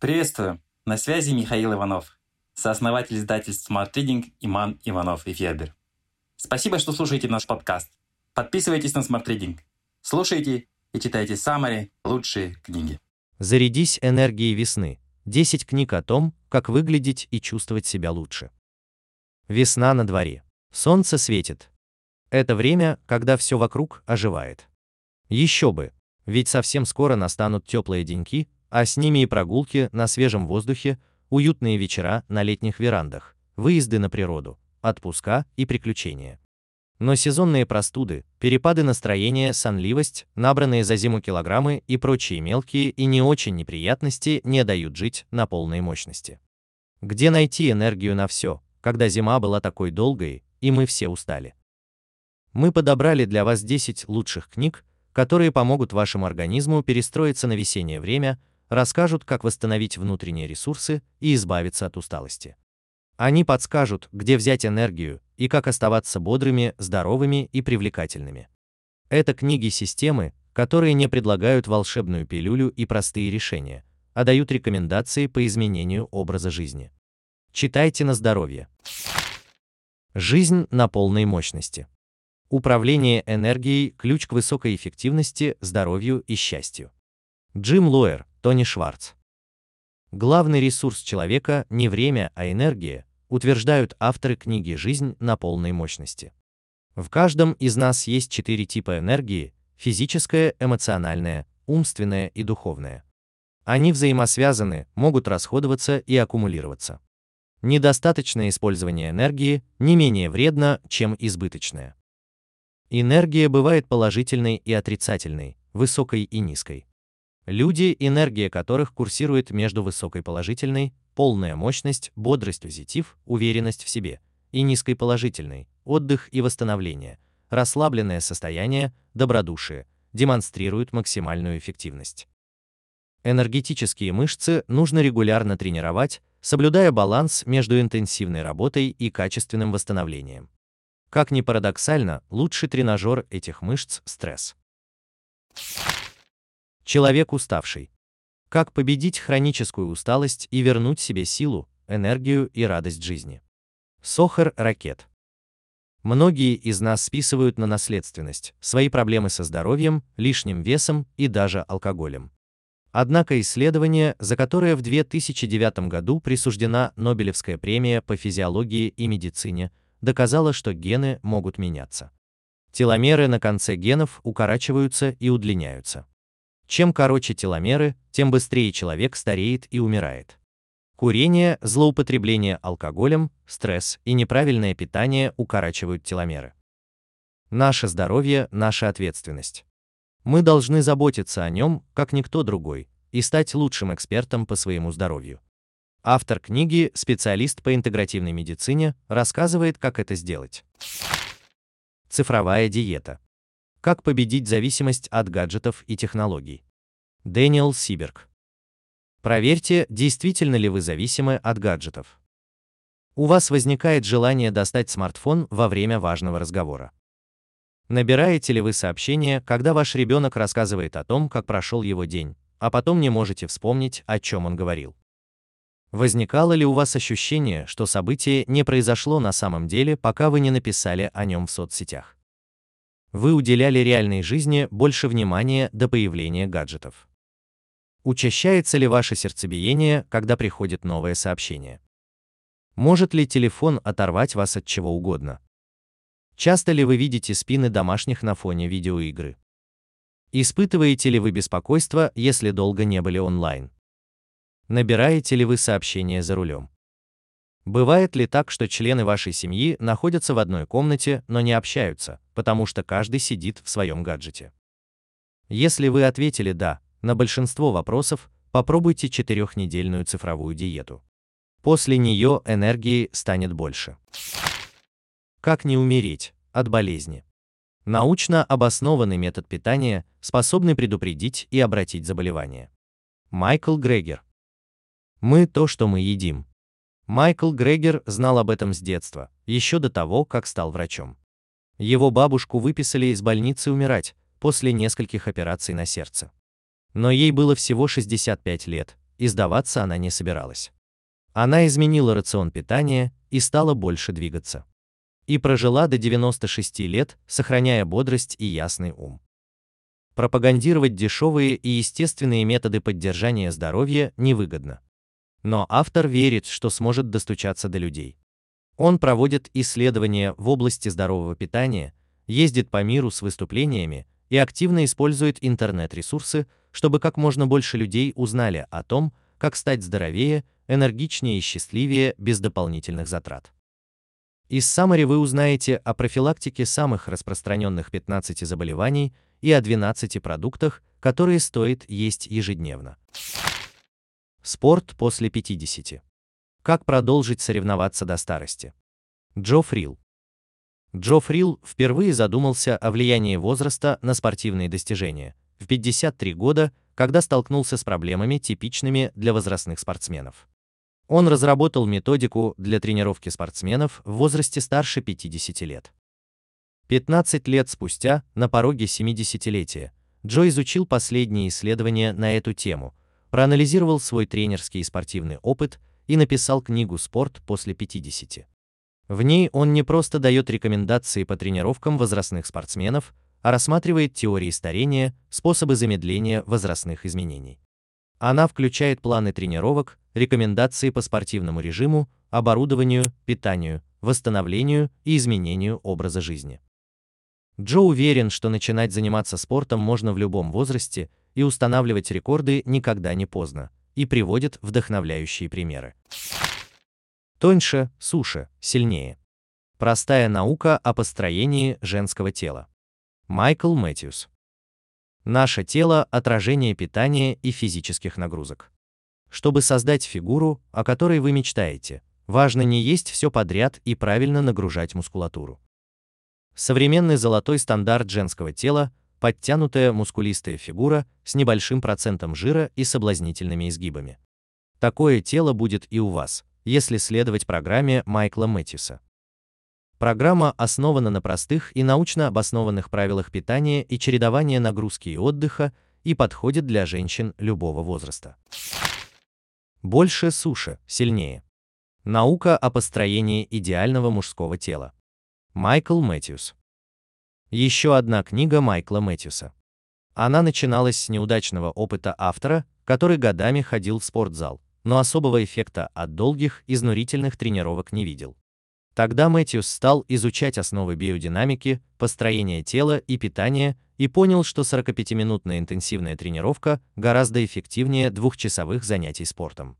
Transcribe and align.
Приветствую! 0.00 0.62
На 0.86 0.96
связи 0.96 1.32
Михаил 1.32 1.74
Иванов, 1.74 2.18
сооснователь 2.54 3.18
издательств 3.18 3.70
Smart 3.70 3.92
Reading 3.92 4.32
Иман 4.40 4.80
Иванов 4.82 5.26
и 5.26 5.34
Федер. 5.34 5.74
Спасибо, 6.36 6.78
что 6.78 6.92
слушаете 6.92 7.28
наш 7.28 7.46
подкаст. 7.46 7.92
Подписывайтесь 8.32 8.94
на 8.94 9.00
Smart 9.00 9.26
Reading. 9.26 9.58
Слушайте 10.00 10.68
и 10.94 11.00
читайте 11.00 11.36
самые 11.36 11.90
лучшие 12.02 12.54
книги. 12.62 12.98
Зарядись 13.38 13.98
энергией 14.00 14.54
весны. 14.54 14.98
10 15.26 15.66
книг 15.66 15.92
о 15.92 16.02
том, 16.02 16.32
как 16.48 16.70
выглядеть 16.70 17.28
и 17.30 17.38
чувствовать 17.38 17.84
себя 17.84 18.10
лучше. 18.10 18.50
Весна 19.48 19.92
на 19.92 20.06
дворе. 20.06 20.44
Солнце 20.72 21.18
светит. 21.18 21.68
Это 22.30 22.54
время, 22.54 22.98
когда 23.04 23.36
все 23.36 23.58
вокруг 23.58 24.02
оживает. 24.06 24.66
Еще 25.28 25.72
бы, 25.72 25.92
ведь 26.24 26.48
совсем 26.48 26.86
скоро 26.86 27.16
настанут 27.16 27.66
теплые 27.66 28.02
деньки, 28.02 28.48
а 28.70 28.84
с 28.86 28.96
ними 28.96 29.20
и 29.20 29.26
прогулки 29.26 29.88
на 29.92 30.06
свежем 30.06 30.46
воздухе, 30.46 30.98
уютные 31.28 31.76
вечера 31.76 32.24
на 32.28 32.42
летних 32.42 32.80
верандах, 32.80 33.36
выезды 33.56 33.98
на 33.98 34.08
природу, 34.08 34.58
отпуска 34.80 35.44
и 35.56 35.66
приключения. 35.66 36.40
Но 36.98 37.14
сезонные 37.14 37.64
простуды, 37.64 38.24
перепады 38.38 38.82
настроения, 38.82 39.52
сонливость, 39.52 40.26
набранные 40.34 40.84
за 40.84 40.96
зиму 40.96 41.20
килограммы 41.20 41.82
и 41.86 41.96
прочие 41.96 42.40
мелкие 42.40 42.90
и 42.90 43.06
не 43.06 43.22
очень 43.22 43.56
неприятности 43.56 44.40
не 44.44 44.64
дают 44.64 44.96
жить 44.96 45.26
на 45.30 45.46
полной 45.46 45.80
мощности. 45.80 46.40
Где 47.00 47.30
найти 47.30 47.70
энергию 47.70 48.14
на 48.14 48.26
все, 48.26 48.62
когда 48.82 49.08
зима 49.08 49.40
была 49.40 49.60
такой 49.60 49.90
долгой, 49.90 50.44
и 50.60 50.70
мы 50.70 50.84
все 50.84 51.08
устали? 51.08 51.54
Мы 52.52 52.70
подобрали 52.70 53.24
для 53.24 53.44
вас 53.44 53.62
10 53.62 54.06
лучших 54.08 54.50
книг, 54.50 54.84
которые 55.12 55.52
помогут 55.52 55.94
вашему 55.94 56.26
организму 56.26 56.82
перестроиться 56.82 57.46
на 57.46 57.54
весеннее 57.54 58.00
время, 58.00 58.38
расскажут, 58.70 59.26
как 59.26 59.44
восстановить 59.44 59.98
внутренние 59.98 60.46
ресурсы 60.46 61.02
и 61.18 61.34
избавиться 61.34 61.84
от 61.84 61.98
усталости. 61.98 62.56
Они 63.16 63.44
подскажут, 63.44 64.08
где 64.12 64.38
взять 64.38 64.64
энергию 64.64 65.20
и 65.36 65.48
как 65.48 65.66
оставаться 65.66 66.20
бодрыми, 66.20 66.74
здоровыми 66.78 67.50
и 67.52 67.60
привлекательными. 67.60 68.48
Это 69.10 69.34
книги-системы, 69.34 70.32
которые 70.54 70.94
не 70.94 71.08
предлагают 71.08 71.66
волшебную 71.66 72.26
пилюлю 72.26 72.70
и 72.70 72.86
простые 72.86 73.30
решения, 73.30 73.84
а 74.14 74.24
дают 74.24 74.50
рекомендации 74.50 75.26
по 75.26 75.46
изменению 75.46 76.06
образа 76.06 76.50
жизни. 76.50 76.90
Читайте 77.52 78.04
на 78.04 78.14
здоровье. 78.14 78.68
Жизнь 80.14 80.66
на 80.70 80.88
полной 80.88 81.24
мощности. 81.24 81.88
Управление 82.48 83.22
энергией– 83.26 83.90
ключ 83.98 84.26
к 84.26 84.32
высокой 84.32 84.74
эффективности, 84.74 85.56
здоровью 85.60 86.20
и 86.26 86.34
счастью. 86.36 86.90
Джим 87.56 87.88
Лоер, 87.88 88.26
Тони 88.40 88.64
Шварц. 88.64 89.10
Главный 90.12 90.60
ресурс 90.60 91.00
человека 91.00 91.66
не 91.68 91.90
время, 91.90 92.32
а 92.34 92.50
энергия, 92.50 93.04
утверждают 93.28 93.94
авторы 94.00 94.34
книги 94.34 94.72
«Жизнь 94.76 95.14
на 95.20 95.36
полной 95.36 95.72
мощности». 95.72 96.32
В 96.96 97.10
каждом 97.10 97.52
из 97.52 97.76
нас 97.76 98.06
есть 98.06 98.32
четыре 98.32 98.64
типа 98.64 98.98
энергии– 98.98 99.52
физическая, 99.76 100.54
эмоциональная, 100.58 101.46
умственная 101.66 102.28
и 102.28 102.42
духовная. 102.42 103.04
Они 103.64 103.92
взаимосвязаны, 103.92 104.86
могут 104.94 105.28
расходоваться 105.28 105.98
и 105.98 106.16
аккумулироваться. 106.16 107.00
Недостаточное 107.60 108.48
использование 108.48 109.10
энергии 109.10 109.62
не 109.78 109.96
менее 109.96 110.30
вредно, 110.30 110.80
чем 110.88 111.14
избыточное. 111.18 111.94
Энергия 112.88 113.50
бывает 113.50 113.86
положительной 113.86 114.56
и 114.56 114.72
отрицательной, 114.72 115.58
высокой 115.74 116.22
и 116.22 116.38
низкой. 116.38 116.86
Люди, 117.50 117.96
энергия 117.98 118.48
которых 118.48 118.94
курсирует 118.94 119.50
между 119.50 119.82
высокой 119.82 120.22
положительной, 120.22 120.94
полная 121.16 121.56
мощность, 121.56 122.12
бодрость, 122.14 122.62
позитив, 122.62 123.16
уверенность 123.26 123.82
в 123.82 123.88
себе, 123.88 124.20
и 124.52 124.62
низкой 124.62 124.94
положительной, 124.94 125.66
отдых 125.84 126.28
и 126.30 126.42
восстановление, 126.42 127.18
расслабленное 127.48 128.20
состояние, 128.20 128.92
добродушие, 129.14 129.88
демонстрируют 130.12 130.92
максимальную 130.92 131.58
эффективность. 131.58 132.28
Энергетические 133.24 134.12
мышцы 134.12 134.62
нужно 134.68 135.00
регулярно 135.00 135.58
тренировать, 135.58 136.22
соблюдая 136.40 136.92
баланс 136.92 137.44
между 137.46 137.80
интенсивной 137.80 138.42
работой 138.42 138.90
и 138.90 139.10
качественным 139.10 139.72
восстановлением. 139.72 140.50
Как 141.10 141.32
ни 141.32 141.40
парадоксально, 141.40 142.22
лучший 142.30 142.68
тренажер 142.68 143.26
этих 143.28 143.60
мышц– 143.60 144.02
стресс. 144.04 144.54
Человек 146.90 147.32
уставший. 147.32 147.92
Как 148.48 148.72
победить 148.72 149.20
хроническую 149.20 149.86
усталость 149.86 150.48
и 150.50 150.58
вернуть 150.58 150.98
себе 150.98 151.24
силу, 151.24 151.68
энергию 151.86 152.48
и 152.48 152.64
радость 152.64 153.04
жизни. 153.04 153.42
Сохар 154.02 154.52
ракет. 154.56 155.06
Многие 156.02 156.56
из 156.56 156.80
нас 156.80 157.04
списывают 157.04 157.58
на 157.58 157.68
наследственность 157.68 158.54
свои 158.58 158.88
проблемы 158.88 159.30
со 159.30 159.44
здоровьем, 159.44 160.02
лишним 160.16 160.62
весом 160.62 161.06
и 161.16 161.28
даже 161.28 161.60
алкоголем. 161.60 162.32
Однако 162.90 163.40
исследование, 163.40 164.16
за 164.18 164.34
которое 164.34 164.74
в 164.74 164.82
2009 164.82 165.88
году 165.88 166.18
присуждена 166.18 166.92
Нобелевская 166.96 167.56
премия 167.56 168.02
по 168.02 168.16
физиологии 168.16 168.88
и 168.88 169.06
медицине, 169.06 169.70
доказало, 170.00 170.52
что 170.52 170.74
гены 170.74 171.20
могут 171.22 171.56
меняться. 171.56 172.10
Теломеры 172.72 173.28
на 173.28 173.38
конце 173.38 173.76
генов 173.76 174.18
укорачиваются 174.24 175.10
и 175.10 175.28
удлиняются. 175.28 176.08
Чем 176.70 176.92
короче 176.92 177.34
теломеры, 177.34 177.96
тем 178.12 178.30
быстрее 178.30 178.70
человек 178.70 179.16
стареет 179.16 179.66
и 179.72 179.80
умирает. 179.80 180.38
Курение, 180.94 181.58
злоупотребление 181.62 182.60
алкоголем, 182.62 183.32
стресс 183.44 183.98
и 184.04 184.12
неправильное 184.12 184.72
питание 184.76 185.34
укорачивают 185.36 186.04
теломеры. 186.04 186.54
Наше 187.50 187.88
здоровье– 187.88 188.46
наша 188.52 188.88
ответственность. 188.88 189.64
Мы 190.22 190.42
должны 190.42 190.80
заботиться 190.80 191.42
о 191.42 191.50
нем, 191.50 191.84
как 191.92 192.12
никто 192.12 192.44
другой, 192.44 192.88
и 193.10 193.20
стать 193.20 193.52
лучшим 193.54 193.92
экспертом 193.92 194.46
по 194.46 194.54
своему 194.54 194.92
здоровью. 194.92 195.40
Автор 196.04 196.38
книги, 196.38 196.92
специалист 196.94 197.64
по 197.64 197.74
интегративной 197.74 198.30
медицине, 198.30 198.94
рассказывает, 199.08 199.76
как 199.76 199.98
это 199.98 200.14
сделать. 200.14 200.64
Цифровая 202.08 202.68
диета. 202.68 203.18
Как 203.80 204.02
победить 204.02 204.46
зависимость 204.46 205.08
от 205.08 205.30
гаджетов 205.30 205.84
и 205.86 205.96
технологий. 205.96 206.62
Дэниел 207.24 207.72
Сиберг. 207.72 208.28
Проверьте, 209.22 209.86
действительно 209.88 210.56
ли 210.56 210.68
вы 210.68 210.82
зависимы 210.82 211.36
от 211.36 211.58
гаджетов. 211.58 212.20
У 213.14 213.24
вас 213.24 213.48
возникает 213.48 214.04
желание 214.04 214.50
достать 214.50 214.90
смартфон 214.90 215.46
во 215.48 215.66
время 215.66 215.98
важного 215.98 216.38
разговора. 216.38 216.92
Набираете 217.88 218.52
ли 218.52 218.60
вы 218.60 218.74
сообщение, 218.74 219.40
когда 219.40 219.72
ваш 219.72 219.94
ребенок 219.94 220.36
рассказывает 220.36 220.94
о 220.96 221.04
том, 221.04 221.30
как 221.30 221.46
прошел 221.46 221.80
его 221.80 222.04
день, 222.04 222.36
а 222.58 222.70
потом 222.70 223.00
не 223.00 223.08
можете 223.08 223.46
вспомнить, 223.46 224.04
о 224.04 224.20
чем 224.20 224.44
он 224.44 224.56
говорил? 224.56 224.94
Возникало 225.90 226.52
ли 226.52 226.66
у 226.66 226.74
вас 226.74 226.96
ощущение, 226.96 227.64
что 227.66 227.86
событие 227.86 228.44
не 228.46 228.62
произошло 228.62 229.20
на 229.20 229.32
самом 229.32 229.68
деле, 229.68 229.96
пока 229.96 230.28
вы 230.28 230.40
не 230.40 230.50
написали 230.50 231.10
о 231.14 231.24
нем 231.24 231.46
в 231.46 231.50
соцсетях? 231.50 232.19
Вы 233.12 233.34
уделяли 233.34 233.80
реальной 233.80 234.22
жизни 234.22 234.68
больше 234.70 235.08
внимания 235.08 235.68
до 235.72 235.88
появления 235.88 236.46
гаджетов. 236.46 237.08
Учащается 238.04 238.78
ли 238.78 238.86
ваше 238.86 239.16
сердцебиение, 239.16 240.06
когда 240.08 240.36
приходит 240.36 240.84
новое 240.84 241.14
сообщение? 241.14 241.80
Может 242.76 243.12
ли 243.12 243.26
телефон 243.26 243.80
оторвать 243.82 244.34
вас 244.36 244.56
от 244.56 244.64
чего 244.64 244.94
угодно? 244.94 245.40
Часто 246.36 246.72
ли 246.72 246.84
вы 246.84 246.96
видите 246.96 247.34
спины 247.34 247.68
домашних 247.68 248.22
на 248.22 248.34
фоне 248.34 248.68
видеоигры? 248.68 249.36
Испытываете 250.32 251.10
ли 251.10 251.18
вы 251.18 251.32
беспокойство, 251.32 252.12
если 252.14 252.52
долго 252.52 252.84
не 252.84 253.02
были 253.02 253.18
онлайн? 253.18 253.72
Набираете 254.68 255.34
ли 255.34 255.44
вы 255.44 255.56
сообщения 255.56 256.22
за 256.22 256.36
рулем? 256.36 256.70
Бывает 257.70 258.16
ли 258.16 258.26
так, 258.26 258.50
что 258.50 258.66
члены 258.66 259.04
вашей 259.04 259.32
семьи 259.32 259.76
находятся 259.78 260.34
в 260.34 260.40
одной 260.40 260.66
комнате, 260.66 261.22
но 261.28 261.40
не 261.40 261.52
общаются, 261.52 262.18
потому 262.34 262.66
что 262.66 262.82
каждый 262.82 263.20
сидит 263.20 263.60
в 263.62 263.70
своем 263.70 264.02
гаджете? 264.02 264.52
Если 265.48 265.86
вы 265.86 266.02
ответили 266.02 266.50
«да» 266.50 266.80
на 267.00 267.14
большинство 267.14 267.70
вопросов, 267.70 268.28
попробуйте 268.50 269.08
четырехнедельную 269.08 270.04
цифровую 270.04 270.56
диету. 270.56 271.04
После 271.62 271.96
нее 271.96 272.42
энергии 272.44 273.08
станет 273.12 273.52
больше. 273.52 273.96
Как 275.40 275.64
не 275.64 275.76
умереть 275.76 276.34
от 276.50 276.66
болезни? 276.66 277.24
Научно 277.84 278.42
обоснованный 278.42 279.16
метод 279.16 279.46
питания, 279.46 280.04
способный 280.20 280.74
предупредить 280.74 281.46
и 281.52 281.60
обратить 281.60 282.04
заболевание. 282.04 282.68
Майкл 283.30 283.76
Грегер. 283.76 284.24
Мы 285.20 285.46
то, 285.46 285.68
что 285.68 285.86
мы 285.86 286.00
едим. 286.00 286.49
Майкл 287.10 287.50
Грегер 287.50 288.04
знал 288.06 288.38
об 288.38 288.50
этом 288.50 288.72
с 288.72 288.78
детства, 288.78 289.30
еще 289.44 289.80
до 289.80 289.90
того, 289.90 290.24
как 290.24 290.46
стал 290.46 290.70
врачом. 290.70 291.18
Его 291.76 292.12
бабушку 292.12 292.60
выписали 292.60 293.06
из 293.06 293.20
больницы 293.20 293.72
умирать, 293.72 294.14
после 294.38 294.72
нескольких 294.72 295.26
операций 295.26 295.74
на 295.74 295.86
сердце. 295.86 296.30
Но 296.94 297.10
ей 297.10 297.32
было 297.32 297.56
всего 297.56 297.88
65 297.88 298.68
лет, 298.68 298.96
и 299.18 299.26
сдаваться 299.26 299.82
она 299.82 299.98
не 299.98 300.08
собиралась. 300.08 300.70
Она 301.32 301.66
изменила 301.66 302.14
рацион 302.14 302.52
питания 302.52 303.12
и 303.30 303.40
стала 303.40 303.74
больше 303.74 304.12
двигаться. 304.12 304.64
И 305.26 305.38
прожила 305.38 305.88
до 305.88 305.98
96 305.98 306.78
лет, 306.78 307.18
сохраняя 307.26 307.84
бодрость 307.84 308.36
и 308.38 308.44
ясный 308.44 308.92
ум. 308.92 309.20
Пропагандировать 310.14 310.94
дешевые 310.94 311.56
и 311.56 311.70
естественные 311.70 312.44
методы 312.44 312.80
поддержания 312.80 313.50
здоровья 313.50 314.12
невыгодно. 314.16 314.80
Но 315.42 315.66
автор 315.68 316.06
верит, 316.06 316.46
что 316.46 316.70
сможет 316.70 317.10
достучаться 317.10 317.68
до 317.68 317.78
людей. 317.78 318.16
Он 318.76 318.98
проводит 318.98 319.50
исследования 319.54 320.34
в 320.36 320.48
области 320.48 320.88
здорового 320.88 321.36
питания, 321.36 321.92
ездит 322.26 322.70
по 322.70 322.82
миру 322.82 323.10
с 323.10 323.22
выступлениями 323.22 324.06
и 324.28 324.36
активно 324.36 324.84
использует 324.84 325.38
интернет-ресурсы, 325.40 326.46
чтобы 326.70 327.00
как 327.00 327.16
можно 327.16 327.46
больше 327.46 327.76
людей 327.76 328.12
узнали 328.16 328.66
о 328.70 328.82
том, 328.82 329.12
как 329.38 329.56
стать 329.56 329.82
здоровее, 329.82 330.44
энергичнее 330.68 331.38
и 331.38 331.42
счастливее 331.42 332.14
без 332.16 332.40
дополнительных 332.40 333.08
затрат. 333.08 333.52
Из 334.48 334.64
Summary 334.64 335.06
вы 335.06 335.18
узнаете 335.18 335.76
о 335.76 335.94
профилактике 335.94 336.66
самых 336.66 337.06
распространенных 337.08 337.90
15 337.90 338.46
заболеваний 338.46 339.14
и 339.40 339.52
о 339.52 339.60
12 339.60 340.22
продуктах, 340.22 340.82
которые 341.00 341.40
стоит 341.40 341.84
есть 341.88 342.26
ежедневно. 342.26 342.96
Спорт 344.42 344.96
после 344.96 345.28
50. 345.28 346.02
Как 346.62 346.86
продолжить 346.86 347.42
соревноваться 347.42 348.06
до 348.06 348.16
старости? 348.16 348.72
Джо 349.38 349.60
Фрил. 349.60 349.98
Джо 350.96 351.20
Фрил 351.20 351.60
впервые 351.62 352.14
задумался 352.14 352.78
о 352.78 352.90
влиянии 352.90 353.36
возраста 353.36 353.98
на 354.00 354.14
спортивные 354.14 354.70
достижения 354.70 355.36
в 355.58 355.66
53 355.66 356.32
года, 356.32 356.72
когда 356.94 357.20
столкнулся 357.20 357.76
с 357.76 357.84
проблемами, 357.84 358.38
типичными 358.38 359.12
для 359.14 359.34
возрастных 359.34 359.78
спортсменов. 359.78 360.48
Он 361.06 361.28
разработал 361.28 361.84
методику 361.84 362.54
для 362.56 362.80
тренировки 362.80 363.28
спортсменов 363.28 364.00
в 364.06 364.12
возрасте 364.12 364.62
старше 364.62 365.02
50 365.02 365.60
лет. 365.62 365.92
15 366.88 367.46
лет 367.46 367.68
спустя, 367.68 368.24
на 368.34 368.48
пороге 368.48 368.86
70-летия, 368.86 369.92
Джо 370.24 370.48
изучил 370.48 370.86
последние 370.86 371.48
исследования 371.48 372.14
на 372.14 372.36
эту 372.38 372.54
тему, 372.54 372.94
проанализировал 373.30 374.00
свой 374.00 374.26
тренерский 374.26 374.80
и 374.80 374.84
спортивный 374.84 375.38
опыт 375.38 375.80
и 376.06 376.16
написал 376.16 376.60
книгу 376.60 376.98
«Спорт 376.98 377.40
после 377.46 377.74
50». 377.74 378.44
В 379.08 379.22
ней 379.22 379.48
он 379.52 379.72
не 379.72 379.82
просто 379.82 380.18
дает 380.18 380.50
рекомендации 380.50 381.24
по 381.24 381.36
тренировкам 381.36 381.98
возрастных 381.98 382.46
спортсменов, 382.46 383.12
а 383.42 383.50
рассматривает 383.50 384.14
теории 384.14 384.50
старения, 384.50 385.14
способы 385.30 385.74
замедления 385.74 386.42
возрастных 386.46 387.06
изменений. 387.06 387.58
Она 388.18 388.46
включает 388.46 389.00
планы 389.00 389.32
тренировок, 389.32 389.98
рекомендации 390.14 390.90
по 390.90 391.00
спортивному 391.00 391.60
режиму, 391.60 392.08
оборудованию, 392.30 393.04
питанию, 393.24 393.82
восстановлению 394.00 394.90
и 395.04 395.16
изменению 395.16 395.78
образа 395.82 396.20
жизни. 396.20 396.60
Джо 397.60 397.80
уверен, 397.80 398.30
что 398.30 398.48
начинать 398.48 398.92
заниматься 398.92 399.36
спортом 399.36 399.80
можно 399.80 400.12
в 400.12 400.18
любом 400.18 400.52
возрасте 400.52 401.10
и 401.34 401.42
устанавливать 401.42 402.10
рекорды 402.10 402.62
никогда 402.64 403.14
не 403.14 403.26
поздно, 403.26 403.70
и 403.94 404.06
приводит 404.06 404.58
вдохновляющие 404.62 405.48
примеры. 405.48 405.94
Тоньше, 407.38 407.90
суше, 407.98 408.48
сильнее. 408.60 409.18
Простая 409.78 410.28
наука 410.28 410.76
о 410.76 410.92
построении 410.92 411.78
женского 411.80 412.32
тела. 412.32 412.68
Майкл 413.28 413.74
Мэтьюс. 413.74 414.28
Наше 415.24 415.64
тело– 415.64 416.04
отражение 416.10 416.74
питания 416.74 417.34
и 417.34 417.50
физических 417.50 418.16
нагрузок. 418.16 418.70
Чтобы 419.30 419.62
создать 419.62 420.04
фигуру, 420.04 420.60
о 420.72 420.82
которой 420.82 421.20
вы 421.20 421.32
мечтаете, 421.32 422.02
важно 422.26 422.62
не 422.62 422.82
есть 422.82 423.10
все 423.10 423.30
подряд 423.30 423.80
и 423.84 423.94
правильно 423.94 424.42
нагружать 424.42 424.94
мускулатуру. 424.94 425.60
Современный 426.54 427.16
золотой 427.16 427.58
стандарт 427.58 428.10
женского 428.10 428.52
тела– 428.52 428.92
подтянутая 429.20 429.92
мускулистая 429.92 430.56
фигура 430.56 431.06
с 431.22 431.34
небольшим 431.34 431.80
процентом 431.80 432.34
жира 432.34 432.70
и 432.74 432.84
соблазнительными 432.84 433.68
изгибами. 433.68 434.18
Такое 434.80 435.20
тело 435.20 435.52
будет 435.52 435.86
и 435.90 436.00
у 436.00 436.08
вас, 436.08 436.44
если 436.64 436.96
следовать 436.96 437.46
программе 437.46 438.02
Майкла 438.06 438.46
Мэтьюса. 438.46 439.00
Программа 439.98 440.52
основана 440.52 441.10
на 441.10 441.20
простых 441.20 441.76
и 441.76 441.82
научно 441.82 442.26
обоснованных 442.26 442.88
правилах 442.88 443.30
питания 443.30 443.82
и 443.82 443.98
чередования 443.98 444.58
нагрузки 444.58 445.10
и 445.10 445.18
отдыха 445.18 445.74
и 446.04 446.14
подходит 446.14 446.64
для 446.64 446.86
женщин 446.86 447.34
любого 447.36 447.82
возраста. 447.82 448.36
Больше 449.82 450.30
суши, 450.30 450.78
сильнее. 450.86 451.42
Наука 452.04 452.56
о 452.56 452.70
построении 452.70 453.46
идеального 453.50 454.08
мужского 454.08 454.56
тела. 454.56 454.94
Майкл 455.52 456.00
Мэтьюс. 456.00 456.54
Еще 457.50 457.96
одна 457.96 458.22
книга 458.22 458.60
Майкла 458.60 459.00
Мэтьюса. 459.00 459.52
Она 460.14 460.40
начиналась 460.40 460.96
с 460.96 461.08
неудачного 461.08 461.72
опыта 461.72 462.14
автора, 462.16 462.64
который 462.84 463.16
годами 463.16 463.60
ходил 463.60 463.98
в 463.98 464.04
спортзал, 464.04 464.60
но 464.84 465.00
особого 465.00 465.42
эффекта 465.42 465.88
от 465.88 466.14
долгих, 466.14 466.62
изнурительных 466.68 467.36
тренировок 467.36 467.90
не 467.90 468.04
видел. 468.04 468.36
Тогда 468.94 469.28
Мэтьюс 469.28 469.66
стал 469.66 470.04
изучать 470.06 470.58
основы 470.58 470.94
биодинамики, 470.94 471.82
построения 471.98 472.62
тела 472.62 472.98
и 472.98 473.18
питания 473.18 473.76
и 473.98 474.06
понял, 474.06 474.44
что 474.44 474.62
45-минутная 474.62 475.58
интенсивная 475.58 476.16
тренировка 476.16 476.80
гораздо 476.94 477.44
эффективнее 477.44 478.10
двухчасовых 478.10 478.84
занятий 478.84 479.24
спортом. 479.24 479.76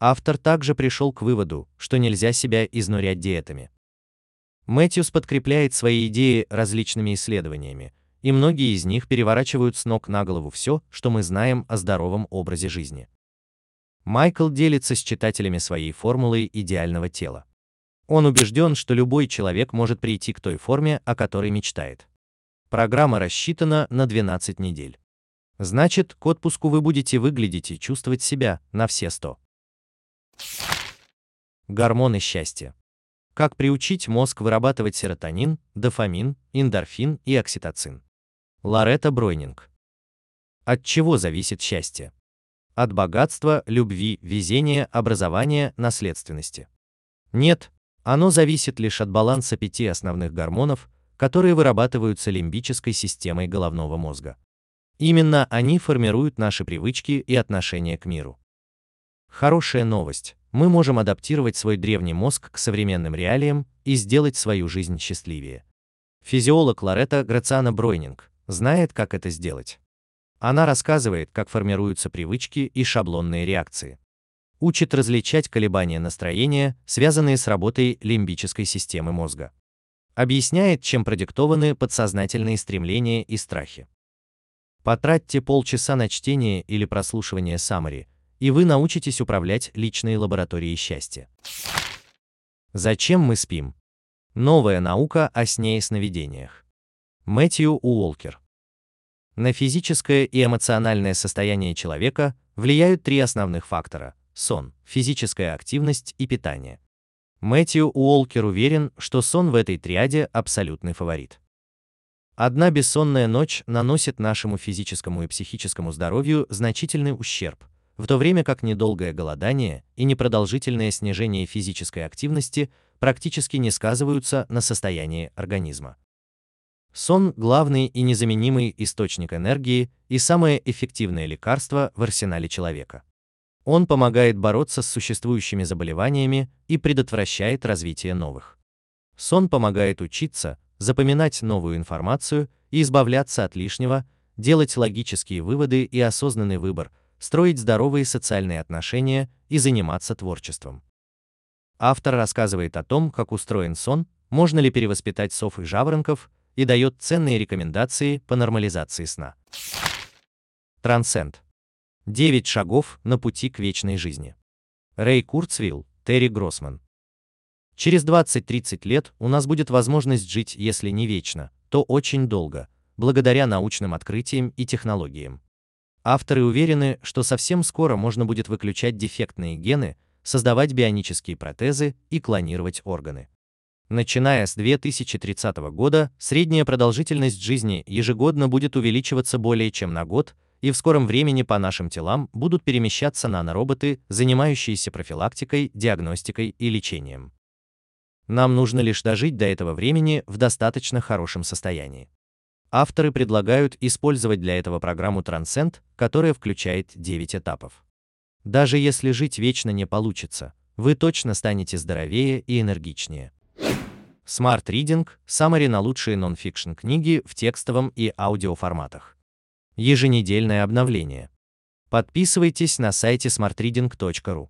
Автор 0.00 0.38
также 0.38 0.74
пришел 0.74 1.12
к 1.12 1.20
выводу, 1.20 1.68
что 1.76 1.98
нельзя 1.98 2.32
себя 2.32 2.64
изнурять 2.64 3.20
диетами. 3.20 3.70
Мэтьюс 4.66 5.10
подкрепляет 5.10 5.74
свои 5.74 6.06
идеи 6.06 6.46
различными 6.48 7.14
исследованиями, 7.14 7.92
и 8.22 8.30
многие 8.30 8.74
из 8.74 8.84
них 8.84 9.08
переворачивают 9.08 9.76
с 9.76 9.84
ног 9.84 10.08
на 10.08 10.24
голову 10.24 10.50
все, 10.50 10.82
что 10.88 11.10
мы 11.10 11.22
знаем 11.22 11.64
о 11.68 11.76
здоровом 11.76 12.28
образе 12.30 12.68
жизни. 12.68 13.08
Майкл 14.04 14.48
делится 14.48 14.94
с 14.94 15.00
читателями 15.00 15.58
своей 15.58 15.92
формулой 15.92 16.48
идеального 16.52 17.08
тела. 17.08 17.44
Он 18.06 18.26
убежден, 18.26 18.74
что 18.74 18.94
любой 18.94 19.26
человек 19.26 19.72
может 19.72 20.00
прийти 20.00 20.32
к 20.32 20.40
той 20.40 20.56
форме, 20.56 21.00
о 21.04 21.14
которой 21.14 21.50
мечтает. 21.50 22.06
Программа 22.68 23.18
рассчитана 23.18 23.86
на 23.90 24.06
12 24.06 24.58
недель. 24.58 24.98
Значит, 25.58 26.14
к 26.14 26.26
отпуску 26.26 26.68
вы 26.68 26.80
будете 26.80 27.18
выглядеть 27.18 27.70
и 27.70 27.78
чувствовать 27.78 28.22
себя 28.22 28.60
на 28.72 28.86
все 28.86 29.10
100. 29.10 29.38
Гормоны 31.68 32.18
счастья. 32.18 32.74
Как 33.34 33.56
приучить 33.56 34.08
мозг 34.08 34.42
вырабатывать 34.42 34.94
серотонин, 34.94 35.58
дофамин, 35.74 36.36
эндорфин 36.52 37.18
и 37.24 37.34
окситоцин? 37.34 38.02
Лоретта 38.62 39.10
Бройнинг. 39.10 39.70
От 40.64 40.84
чего 40.84 41.16
зависит 41.16 41.62
счастье? 41.62 42.12
От 42.74 42.92
богатства, 42.92 43.62
любви, 43.66 44.18
везения, 44.20 44.84
образования, 44.92 45.72
наследственности. 45.78 46.68
Нет, 47.32 47.72
оно 48.02 48.30
зависит 48.30 48.78
лишь 48.78 49.00
от 49.00 49.10
баланса 49.10 49.56
пяти 49.56 49.86
основных 49.86 50.34
гормонов, 50.34 50.90
которые 51.16 51.54
вырабатываются 51.54 52.30
лимбической 52.30 52.92
системой 52.92 53.46
головного 53.48 53.96
мозга. 53.96 54.36
Именно 54.98 55.46
они 55.48 55.78
формируют 55.78 56.38
наши 56.38 56.66
привычки 56.66 57.12
и 57.12 57.34
отношение 57.34 57.96
к 57.96 58.04
миру. 58.04 58.38
Хорошая 59.28 59.84
новость 59.84 60.36
мы 60.52 60.68
можем 60.68 60.98
адаптировать 60.98 61.56
свой 61.56 61.76
древний 61.76 62.12
мозг 62.12 62.50
к 62.50 62.58
современным 62.58 63.14
реалиям 63.14 63.66
и 63.84 63.94
сделать 63.94 64.36
свою 64.36 64.68
жизнь 64.68 64.98
счастливее. 64.98 65.64
Физиолог 66.22 66.82
Лоретта 66.82 67.24
Грациана 67.24 67.72
Бройнинг 67.72 68.30
знает, 68.46 68.92
как 68.92 69.14
это 69.14 69.30
сделать. 69.30 69.80
Она 70.38 70.66
рассказывает, 70.66 71.30
как 71.32 71.48
формируются 71.48 72.10
привычки 72.10 72.60
и 72.60 72.84
шаблонные 72.84 73.46
реакции. 73.46 73.98
Учит 74.60 74.94
различать 74.94 75.48
колебания 75.48 75.98
настроения, 75.98 76.76
связанные 76.86 77.36
с 77.36 77.48
работой 77.48 77.98
лимбической 78.02 78.64
системы 78.64 79.10
мозга. 79.10 79.52
Объясняет, 80.14 80.82
чем 80.82 81.04
продиктованы 81.04 81.74
подсознательные 81.74 82.58
стремления 82.58 83.22
и 83.22 83.36
страхи. 83.36 83.88
Потратьте 84.84 85.40
полчаса 85.40 85.96
на 85.96 86.08
чтение 86.08 86.62
или 86.62 86.84
прослушивание 86.84 87.56
саммари, 87.56 88.08
и 88.42 88.50
вы 88.50 88.64
научитесь 88.64 89.20
управлять 89.20 89.70
личной 89.74 90.16
лабораторией 90.16 90.74
счастья. 90.74 91.28
Зачем 92.72 93.20
мы 93.20 93.36
спим? 93.36 93.76
Новая 94.34 94.80
наука 94.80 95.28
о 95.28 95.46
сне 95.46 95.78
и 95.78 95.80
сновидениях. 95.80 96.66
Мэтью 97.24 97.74
Уолкер. 97.76 98.40
На 99.36 99.52
физическое 99.52 100.24
и 100.24 100.42
эмоциональное 100.42 101.14
состояние 101.14 101.76
человека 101.76 102.34
влияют 102.56 103.04
три 103.04 103.20
основных 103.20 103.64
фактора– 103.64 104.14
сон, 104.34 104.74
физическая 104.84 105.54
активность 105.54 106.16
и 106.18 106.26
питание. 106.26 106.80
Мэтью 107.40 107.90
Уолкер 107.90 108.44
уверен, 108.44 108.90
что 108.98 109.22
сон 109.22 109.52
в 109.52 109.54
этой 109.54 109.78
триаде– 109.78 110.24
абсолютный 110.32 110.94
фаворит. 110.94 111.40
Одна 112.34 112.72
бессонная 112.72 113.28
ночь 113.28 113.62
наносит 113.68 114.18
нашему 114.18 114.58
физическому 114.58 115.22
и 115.22 115.28
психическому 115.28 115.92
здоровью 115.92 116.48
значительный 116.50 117.12
ущерб, 117.16 117.64
в 117.96 118.06
то 118.06 118.16
время 118.16 118.44
как 118.44 118.62
недолгое 118.62 119.12
голодание 119.12 119.84
и 119.96 120.04
непродолжительное 120.04 120.90
снижение 120.90 121.46
физической 121.46 122.04
активности 122.04 122.70
практически 122.98 123.56
не 123.56 123.70
сказываются 123.70 124.46
на 124.48 124.60
состоянии 124.60 125.30
организма. 125.34 125.96
Сон– 126.92 127.32
главный 127.36 127.86
и 127.86 128.02
незаменимый 128.02 128.74
источник 128.76 129.32
энергии 129.32 129.90
и 130.08 130.18
самое 130.18 130.60
эффективное 130.70 131.26
лекарство 131.26 131.90
в 131.96 132.02
арсенале 132.02 132.48
человека. 132.48 133.02
Он 133.64 133.86
помогает 133.86 134.36
бороться 134.36 134.82
с 134.82 134.88
существующими 134.88 135.64
заболеваниями 135.64 136.50
и 136.68 136.78
предотвращает 136.78 137.64
развитие 137.64 138.12
новых. 138.12 138.58
Сон 139.16 139.48
помогает 139.48 140.00
учиться, 140.00 140.58
запоминать 140.78 141.42
новую 141.42 141.76
информацию 141.76 142.50
и 142.70 142.82
избавляться 142.82 143.44
от 143.44 143.56
лишнего, 143.56 144.04
делать 144.36 144.76
логические 144.76 145.42
выводы 145.42 145.84
и 145.84 146.00
осознанный 146.00 146.58
выбор, 146.58 146.90
строить 147.22 147.60
здоровые 147.60 148.04
социальные 148.04 148.60
отношения 148.60 149.30
и 149.48 149.58
заниматься 149.58 150.16
творчеством. 150.16 150.82
Автор 151.78 152.16
рассказывает 152.16 152.76
о 152.76 152.82
том, 152.82 153.12
как 153.12 153.30
устроен 153.30 153.76
сон, 153.76 154.08
можно 154.28 154.58
ли 154.58 154.70
перевоспитать 154.70 155.32
сов 155.32 155.60
и 155.60 155.64
жаворонков, 155.64 156.30
и 156.56 156.64
дает 156.64 156.96
ценные 157.00 157.38
рекомендации 157.38 158.18
по 158.18 158.34
нормализации 158.34 159.04
сна. 159.04 159.36
Трансценд. 160.80 161.42
9 162.06 162.44
шагов 162.44 162.98
на 163.04 163.18
пути 163.18 163.50
к 163.50 163.60
вечной 163.60 163.96
жизни. 163.98 164.34
Рэй 164.96 165.22
Курцвилл, 165.22 165.86
Терри 166.04 166.26
Гроссман. 166.26 166.80
Через 167.76 168.04
20-30 168.04 168.80
лет 168.88 169.14
у 169.20 169.28
нас 169.28 169.46
будет 169.46 169.70
возможность 169.70 170.28
жить, 170.28 170.56
если 170.56 170.90
не 170.90 171.06
вечно, 171.06 171.52
то 171.68 171.84
очень 171.84 172.26
долго, 172.26 172.66
благодаря 172.96 173.46
научным 173.46 173.94
открытиям 173.94 174.48
и 174.56 174.66
технологиям. 174.66 175.40
Авторы 176.04 176.44
уверены, 176.44 176.98
что 177.02 177.22
совсем 177.22 177.62
скоро 177.62 177.96
можно 177.96 178.26
будет 178.26 178.48
выключать 178.48 178.96
дефектные 178.96 179.56
гены, 179.56 179.96
создавать 180.22 180.72
бионические 180.72 181.36
протезы 181.36 181.94
и 182.10 182.20
клонировать 182.20 182.80
органы. 182.84 183.28
Начиная 183.88 184.46
с 184.46 184.54
2030 184.54 185.56
года, 185.70 186.10
средняя 186.18 186.64
продолжительность 186.64 187.42
жизни 187.42 187.84
ежегодно 187.86 188.48
будет 188.48 188.74
увеличиваться 188.74 189.38
более 189.38 189.70
чем 189.70 189.92
на 189.92 190.04
год, 190.04 190.34
и 190.60 190.70
в 190.70 190.76
скором 190.76 191.06
времени 191.06 191.42
по 191.42 191.58
нашим 191.58 191.90
телам 191.90 192.28
будут 192.32 192.62
перемещаться 192.62 193.28
нанороботы, 193.28 194.00
занимающиеся 194.08 194.90
профилактикой, 194.90 195.70
диагностикой 195.74 196.54
и 196.58 196.70
лечением. 196.70 197.32
Нам 198.28 198.54
нужно 198.54 198.80
лишь 198.80 199.02
дожить 199.02 199.36
до 199.36 199.44
этого 199.44 199.74
времени 199.74 200.22
в 200.26 200.36
достаточно 200.36 201.00
хорошем 201.00 201.44
состоянии. 201.44 202.08
Авторы 202.74 203.12
предлагают 203.12 203.76
использовать 203.80 204.40
для 204.40 204.58
этого 204.58 204.78
программу 204.78 205.20
Transcend, 205.20 205.76
которая 205.94 206.32
включает 206.32 206.90
9 206.94 207.34
этапов. 207.34 207.84
Даже 208.44 208.78
если 208.78 209.10
жить 209.10 209.38
вечно 209.38 209.68
не 209.68 209.86
получится, 209.86 210.54
вы 210.78 210.94
точно 210.94 211.34
станете 211.34 211.76
здоровее 211.76 212.40
и 212.40 212.62
энергичнее. 212.62 213.30
Smart 214.24 214.64
Reading– 214.64 215.06
Summary 215.26 215.68
на 215.68 215.80
лучшие 215.80 216.16
нон-фикшн 216.16 216.72
книги 216.72 217.20
в 217.26 217.34
текстовом 217.34 217.92
и 217.94 218.10
аудиоформатах. 218.16 219.18
Еженедельное 219.76 220.64
обновление. 220.64 221.28
Подписывайтесь 221.90 222.78
на 222.78 222.90
сайте 222.92 223.28
smartreading.ru. 223.28 224.48